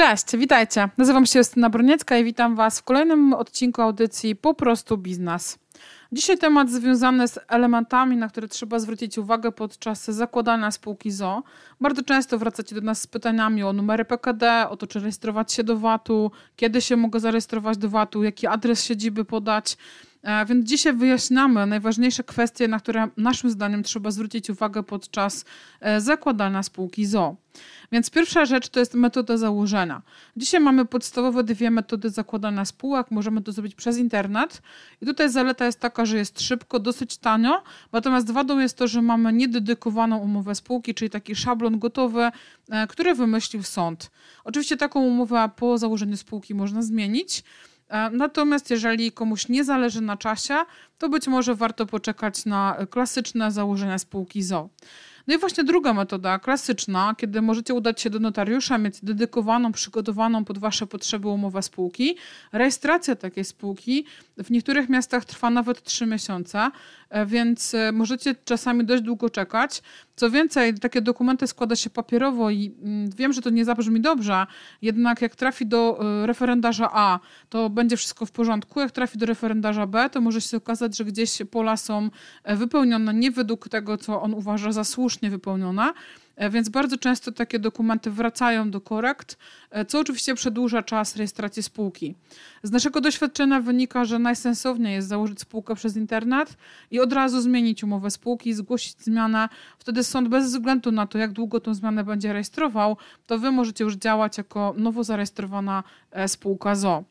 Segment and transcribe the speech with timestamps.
[0.00, 0.88] Cześć, witajcie.
[0.98, 5.58] Nazywam się Justyna Broniecka i witam Was w kolejnym odcinku audycji Po prostu biznes.
[6.12, 11.42] Dzisiaj temat związany z elementami, na które trzeba zwrócić uwagę podczas zakładania spółki ZO.
[11.80, 15.64] Bardzo często wracacie do nas z pytaniami o numery PKD, o to, czy rejestrować się
[15.64, 19.76] do VAT-u, kiedy się mogę zarejestrować do VAT-u, jaki adres siedziby podać.
[20.22, 25.44] E, więc dzisiaj wyjaśniamy najważniejsze kwestie, na które naszym zdaniem trzeba zwrócić uwagę podczas
[25.80, 27.36] e, zakładania spółki ZO.
[27.92, 30.02] Więc pierwsza rzecz to jest metoda założenia.
[30.36, 33.10] Dzisiaj mamy podstawowe dwie metody zakładania spółek.
[33.10, 34.62] Możemy to zrobić przez internet.
[35.02, 37.62] I tutaj zaleta jest taka, że jest szybko, dosyć tanio.
[37.92, 42.30] Natomiast wadą jest to, że mamy niededykowaną umowę spółki, czyli taki szablon gotowy,
[42.70, 44.10] e, który wymyślił sąd.
[44.44, 47.44] Oczywiście taką umowę po założeniu spółki można zmienić.
[47.90, 50.54] E, natomiast jeżeli komuś nie zależy na czasie,
[50.98, 54.68] to być może warto poczekać na klasyczne założenia spółki ZO.
[55.26, 60.44] No i właśnie druga metoda, klasyczna, kiedy możecie udać się do notariusza, mieć dedykowaną, przygotowaną
[60.44, 62.16] pod Wasze potrzeby umowę spółki.
[62.52, 64.04] Rejestracja takiej spółki
[64.38, 66.70] w niektórych miastach trwa nawet 3 miesiące,
[67.26, 69.82] więc e, możecie czasami dość długo czekać.
[70.16, 74.46] Co więcej, takie dokumenty składa się papierowo i mm, wiem, że to nie zabrzmi dobrze,
[74.82, 78.80] jednak jak trafi do e, referendarza A, to będzie wszystko w porządku.
[78.80, 82.10] Jak trafi do referendarza B, to może się okazać, że gdzieś pola są
[82.44, 85.92] wypełnione nie według tego, co on uważa za słusznie wypełnione,
[86.29, 89.38] E, więc bardzo często takie dokumenty wracają do korekt,
[89.70, 92.14] e, co oczywiście przedłuża czas rejestracji spółki.
[92.62, 96.56] Z naszego doświadczenia wynika, że najsensowniej jest założyć spółkę przez internet
[96.90, 99.48] i od razu zmienić umowę spółki, zgłosić zmianę.
[99.78, 102.96] Wtedy sąd bez względu na to, jak długo tą zmianę będzie rejestrował,
[103.26, 107.04] to wy możecie już działać jako nowo zarejestrowana e, spółka ZO.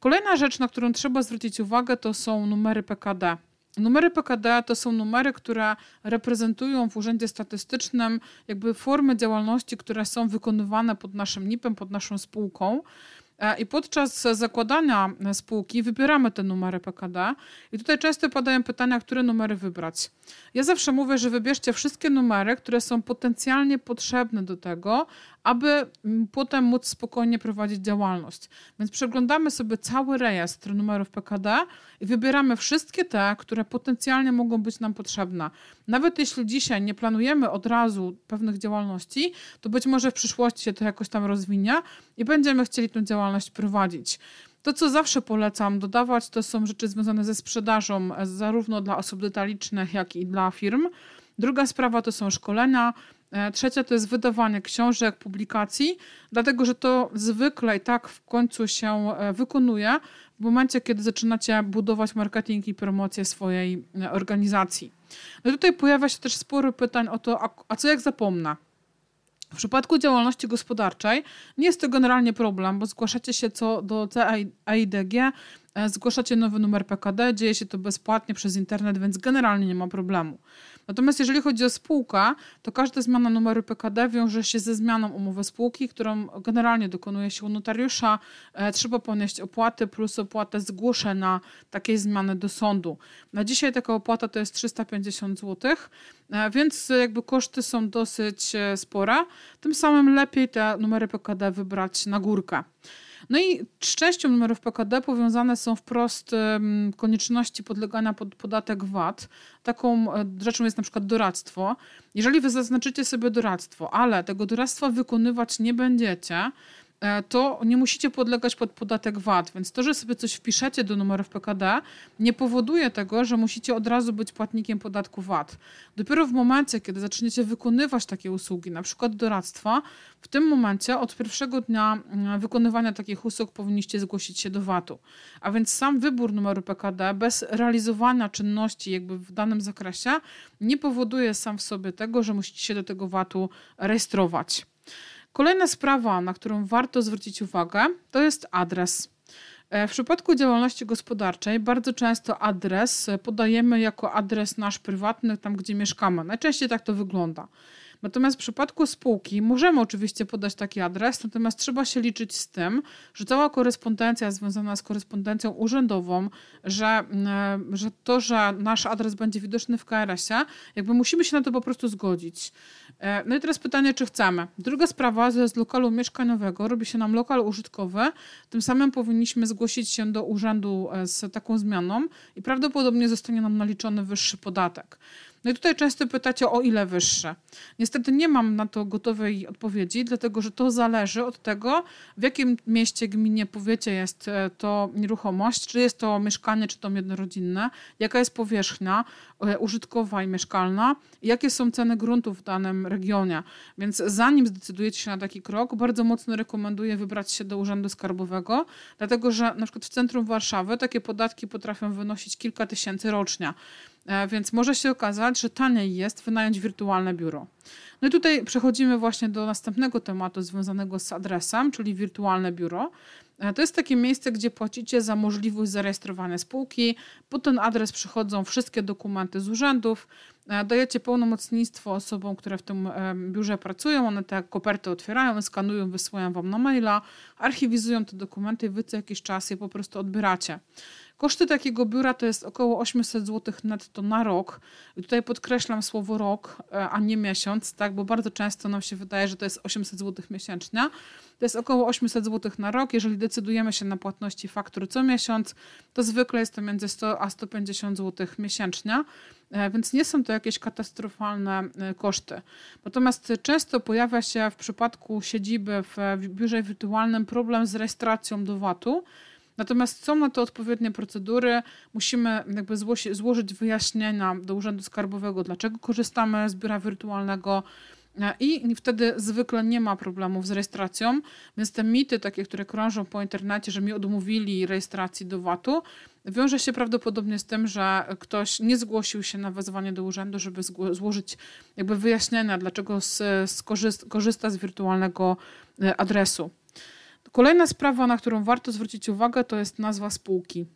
[0.00, 3.36] Kolejna rzecz, na którą trzeba zwrócić uwagę, to są numery PKD.
[3.76, 10.28] Numery PKD to są numery, które reprezentują w Urzędzie Statystycznym jakby formy działalności, które są
[10.28, 12.82] wykonywane pod naszym NIP-em, pod naszą spółką.
[13.38, 17.34] E, I podczas zakładania spółki wybieramy te numery PKD.
[17.72, 20.10] I tutaj często padają pytania, które numery wybrać.
[20.54, 25.06] Ja zawsze mówię, że wybierzcie wszystkie numery, które są potencjalnie potrzebne do tego,
[25.44, 28.48] aby mm, potem móc spokojnie prowadzić działalność.
[28.78, 31.66] Więc przeglądamy sobie cały rejestr numerów PKD
[32.00, 35.50] i wybieramy wszystkie te, które potencjalnie mogą być nam potrzebne.
[35.88, 40.72] Nawet jeśli dzisiaj nie planujemy od razu pewnych działalności, to być może w przyszłości się
[40.72, 41.74] to jakoś tam rozwinie
[42.16, 44.18] i będziemy chcieli tę działalność prowadzić.
[44.62, 49.20] To, co zawsze polecam dodawać, to są rzeczy związane ze sprzedażą, e, zarówno dla osób
[49.20, 50.88] detalicznych, jak i dla firm.
[51.38, 52.94] Druga sprawa to są szkolenia.
[53.30, 55.96] E, trzecia to jest wydawanie książek, publikacji,
[56.32, 60.00] dlatego że to zwykle i tak w końcu się e, wykonuje
[60.40, 64.92] w momencie, kiedy zaczynacie budować marketing i promocję swojej organizacji.
[65.44, 68.56] No tutaj pojawia się też sporo pytań o to, a, co jak zapomnę?
[69.52, 71.24] W przypadku działalności gospodarczej
[71.58, 75.14] nie jest to generalnie problem, bo zgłaszacie się co do CAIDG,
[75.74, 79.88] e, zgłaszacie nowy numer PKD, dzieje się to bezpłatnie przez internet, więc generalnie nie ma
[79.88, 80.38] problemu.
[80.88, 85.44] Natomiast jeżeli chodzi o spółkę, to każda zmiana numeru PKD wiąże się ze zmianą umowy
[85.44, 88.18] spółki, którą generalnie dokonuje się u notariusza.
[88.52, 92.98] E, trzeba ponieść opłaty plus opłatę zgłoszenia takiej zmiany do sądu.
[93.32, 95.76] Na dzisiaj taka opłata to jest 350 zł,
[96.30, 99.16] e, więc jakby koszty są dosyć e, spore.
[99.60, 102.64] Tym samym lepiej te numery PKD wybrać na górkę.
[103.30, 106.30] No i z częścią numerów PKD powiązane są wprost
[106.96, 109.28] konieczności podlegania pod podatek VAT.
[109.62, 111.76] Taką e, rzeczą jest na przykład doradztwo.
[112.14, 116.50] Jeżeli wy zaznaczycie sobie doradztwo, ale tego doradztwa wykonywać nie będziecie,
[117.28, 119.52] to nie musicie podlegać pod podatek VAT.
[119.54, 121.80] Więc to, że sobie coś wpiszecie do numerów PKD,
[122.20, 125.58] nie powoduje tego, że musicie od razu być płatnikiem podatku VAT.
[125.96, 129.82] Dopiero w momencie, kiedy zaczniecie wykonywać takie usługi, na przykład doradztwa,
[130.20, 134.98] w tym momencie od pierwszego dnia mm, wykonywania takich usług powinniście zgłosić się do VAT-u.
[135.40, 140.10] A więc sam wybór numeru PKD bez realizowania czynności jakby w danym zakresie
[140.60, 143.48] nie powoduje sam w sobie tego, że musicie się do tego VAT-u
[143.78, 144.66] rejestrować.
[145.32, 149.08] Kolejna sprawa, na którą warto zwrócić uwagę, to jest adres.
[149.70, 155.74] E, w przypadku działalności gospodarczej bardzo często adres podajemy jako adres nasz prywatny, tam gdzie
[155.74, 156.24] mieszkamy.
[156.24, 157.48] Najczęściej tak to wygląda.
[158.02, 162.82] Natomiast w przypadku spółki możemy oczywiście podać taki adres, natomiast trzeba się liczyć z tym,
[163.14, 166.30] że cała korespondencja związana z korespondencją urzędową,
[166.64, 170.44] że, mm, że to, że nasz adres będzie widoczny w KRS-ie,
[170.76, 172.52] jakby musimy się na to po prostu zgodzić.
[172.98, 174.46] E, no i teraz pytanie, czy chcemy.
[174.58, 178.12] Druga sprawa, że z lokalu mieszkaniowego robi się nam lokal użytkowy,
[178.50, 182.06] tym samym powinniśmy zgłosić się do urzędu e, z taką zmianą
[182.36, 184.98] i prawdopodobnie zostanie nam naliczony wyższy podatek.
[185.44, 187.34] No i tutaj często pytacie o ile wyższe.
[187.78, 191.84] Niestety nie mam na to gotowej odpowiedzi, dlatego że to zależy od tego,
[192.16, 196.90] w jakim mieście, gminie, powiecie jest e, to nieruchomość, czy jest to mieszkanie, czy to
[196.90, 199.04] jednorodzinne, jaka jest powierzchnia
[199.40, 203.42] e, użytkowa i mieszkalna, jakie są ceny gruntów w danym regionie.
[203.78, 208.66] Więc zanim zdecydujecie się na taki krok, bardzo mocno rekomenduję wybrać się do Urzędu Skarbowego,
[208.98, 213.52] dlatego że na przykład w centrum Warszawy takie podatki potrafią wynosić kilka tysięcy rocznie.
[214.06, 217.46] E, więc może się okazać, że taniej jest wynająć wirtualne biuro.
[218.02, 222.90] No i tutaj przechodzimy właśnie do następnego tematu związanego z adresem, czyli wirtualne biuro.
[223.38, 226.96] E, to jest takie miejsce, gdzie płacicie za możliwość zarejestrowania spółki.
[227.28, 230.08] Po ten adres przychodzą wszystkie dokumenty z urzędów.
[230.48, 232.88] E, dajecie pełnomocnictwo osobom, które w tym
[233.32, 234.08] biurze pracują.
[234.08, 237.02] One te koperty otwierają, skanują, wysyłają wam na maila,
[237.38, 240.58] archiwizują te dokumenty i wy co jakiś czas je po prostu odbieracie.
[241.22, 244.60] Koszty takiego biura to jest około 800 zł netto na rok.
[244.96, 248.96] I tutaj podkreślam słowo rok, e, a nie miesiąc, tak, bo bardzo często nam się
[248.96, 250.90] wydaje, że to jest 800 zł miesięcznie.
[251.38, 252.92] To jest około 800 zł na rok.
[252.92, 255.54] Jeżeli decydujemy się na płatności faktur co miesiąc,
[255.92, 259.04] to zwykle jest to między 100 a 150 zł miesięcznie,
[259.72, 262.42] więc nie są to jakieś katastrofalne e, koszty.
[262.84, 269.04] Natomiast często pojawia się w przypadku siedziby w biurze wirtualnym problem z rejestracją do VAT-u.
[269.56, 271.62] Natomiast są na to odpowiednie procedury.
[271.94, 272.76] Musimy jakby
[273.12, 277.62] złożyć wyjaśnienia do Urzędu Skarbowego, dlaczego korzystamy z biura wirtualnego.
[278.20, 281.20] E, I wtedy zwykle nie ma problemów z rejestracją,
[281.56, 285.82] więc te mity, takie, które krążą po internecie, że mi odmówili rejestracji do VAT-u,
[286.24, 290.62] wiąże się prawdopodobnie z tym, że ktoś nie zgłosił się na wezwanie do urzędu, żeby
[290.90, 291.38] złożyć
[291.76, 292.98] jakby wyjaśnienia, dlaczego
[294.08, 295.36] korzysta z wirtualnego
[295.82, 296.50] e, adresu.
[297.32, 300.66] Kolejna sprawa, na którą warto zwrócić uwagę, to jest nazwa spółki.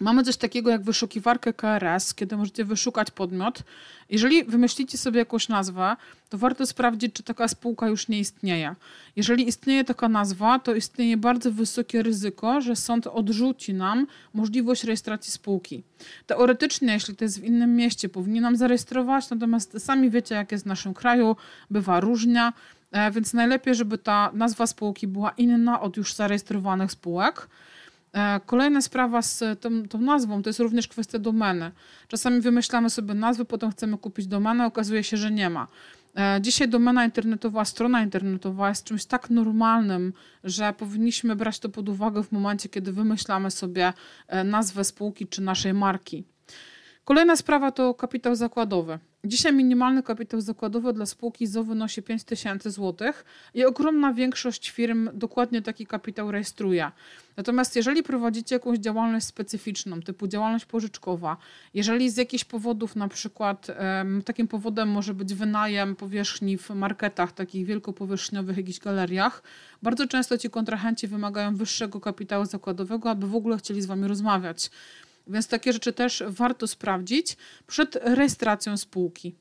[0.00, 3.62] Mamy coś takiego jak wyszukiwarkę KRS, kiedy możecie wyszukać podmiot.
[4.10, 5.96] Jeżeli wymyślicie sobie jakąś nazwę,
[6.28, 8.74] to warto sprawdzić, czy taka spółka już nie istnieje.
[9.16, 15.32] Jeżeli istnieje taka nazwa, to istnieje bardzo wysokie ryzyko, że sąd odrzuci nam możliwość rejestracji
[15.32, 15.82] spółki.
[16.26, 20.64] Teoretycznie, jeśli to jest w innym mieście, powinien nam zarejestrować, natomiast sami wiecie, jak jest
[20.64, 21.36] w naszym kraju,
[21.70, 22.52] bywa różnie.
[22.92, 27.48] E, więc najlepiej, żeby ta nazwa spółki była inna od już zarejestrowanych spółek.
[28.12, 31.70] E, kolejna sprawa z tą, tą, nazwą to jest również kwestia domeny.
[32.08, 35.68] Czasami wymyślamy sobie nazwy, potem chcemy kupić domenę, okazuje się, że nie ma.
[36.16, 40.12] E, dzisiaj domena internetowa, strona internetowa jest czymś tak normalnym,
[40.44, 43.92] że powinniśmy brać to pod uwagę w momencie, kiedy wymyślamy sobie
[44.44, 46.24] nazwę spółki czy naszej marki.
[47.04, 48.98] Kolejna sprawa to kapitał zakładowy.
[49.24, 55.10] Dzisiaj minimalny kapitał zakładowy dla spółki ZO wynosi 5 tysięcy złotych i ogromna większość firm
[55.14, 56.92] dokładnie taki kapitał rejestruje.
[57.36, 61.36] Natomiast jeżeli prowadzicie jakąś działalność specyficzną, typu działalność pożyczkowa,
[61.74, 63.66] jeżeli z jakichś powodów, na przykład
[64.24, 69.42] takim powodem może być wynajem powierzchni w marketach, takich wielkopowierzchniowych, jakichś galeriach,
[69.82, 74.70] bardzo często ci kontrahenci wymagają wyższego kapitału zakładowego, aby w ogóle chcieli z wami rozmawiać.
[75.26, 77.36] Więc takie rzeczy też warto sprawdzić
[77.66, 79.34] przed rejestracją spółki.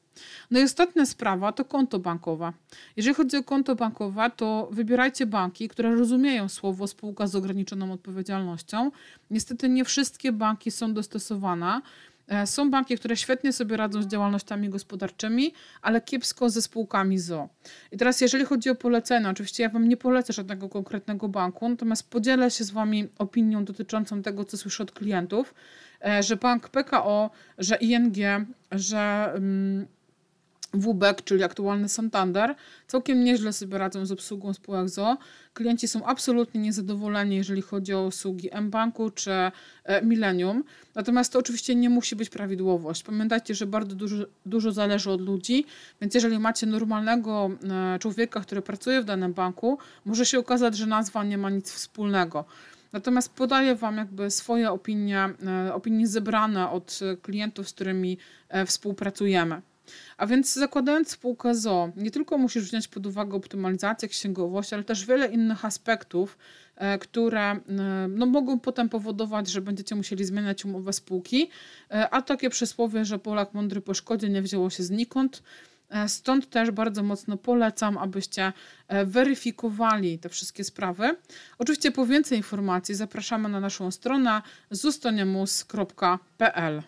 [0.51, 2.54] No i ostatnia sprawa to konto bankowe.
[2.98, 8.92] Jeżeli chodzi o konto bankowe, to wybierajcie banki, które rozumieją słowo spółka z ograniczoną odpowiedzialnością.
[9.30, 11.81] Niestety nie wszystkie banki są dostosowane.
[12.31, 17.50] E, są banki, które świetnie sobie radzą z działalnościami gospodarczymi, ale kiepsko ze spółkami ZO.
[17.92, 22.09] I teraz, jeżeli chodzi o polecenia, oczywiście ja Wam nie polecę żadnego konkretnego banku, natomiast
[22.09, 25.54] podzielę się z Wami opinią dotyczącą tego, co słyszę od klientów,
[26.06, 28.16] e, że bank PKO, że ING,
[28.71, 29.31] że.
[29.33, 29.88] Um,
[30.73, 32.56] WBEK, czyli aktualny Santander,
[32.87, 35.18] całkiem nieźle sobie radzą z obsługą spółek ZO.
[35.54, 39.51] Klienci są absolutnie niezadowoleni, jeżeli chodzi o usługi mBanku czy e,
[40.01, 40.63] Millennium.
[40.95, 43.04] Natomiast to oczywiście nie musi być prawidłowość.
[43.04, 45.66] Pamiętajcie, że bardzo dużo, dużo zależy od ludzi,
[46.01, 47.49] więc jeżeli macie normalnego
[47.95, 51.71] e, człowieka, który pracuje w danym banku, może się okazać, że nazwa nie ma nic
[51.71, 52.45] wspólnego.
[52.94, 55.30] Natomiast podaję Wam jakby swoje opinie,
[55.68, 58.18] e, opinie zebrane od klientów, z którymi
[58.66, 59.61] współpracujemy.
[60.18, 65.06] A więc zakładając spółkę ZO, nie tylko musisz wziąć pod uwagę optymalizację, księgowość, ale też
[65.06, 66.38] wiele innych aspektów,
[66.76, 67.59] e, które e,
[68.09, 71.50] no, mogą potem powodować, że będziecie musieli zmieniać umowę spółki.
[71.92, 75.44] E, a takie przysłowie, że Polak mądry po szkodzie nie wzięło się znikąd.
[76.07, 78.54] Stąd też bardzo mocno polecam, abyście
[79.06, 81.16] weryfikowali te wszystkie sprawy.
[81.57, 86.83] Oczywiście po więcej informacji zapraszamy na naszą stronę zustoniemus.pl.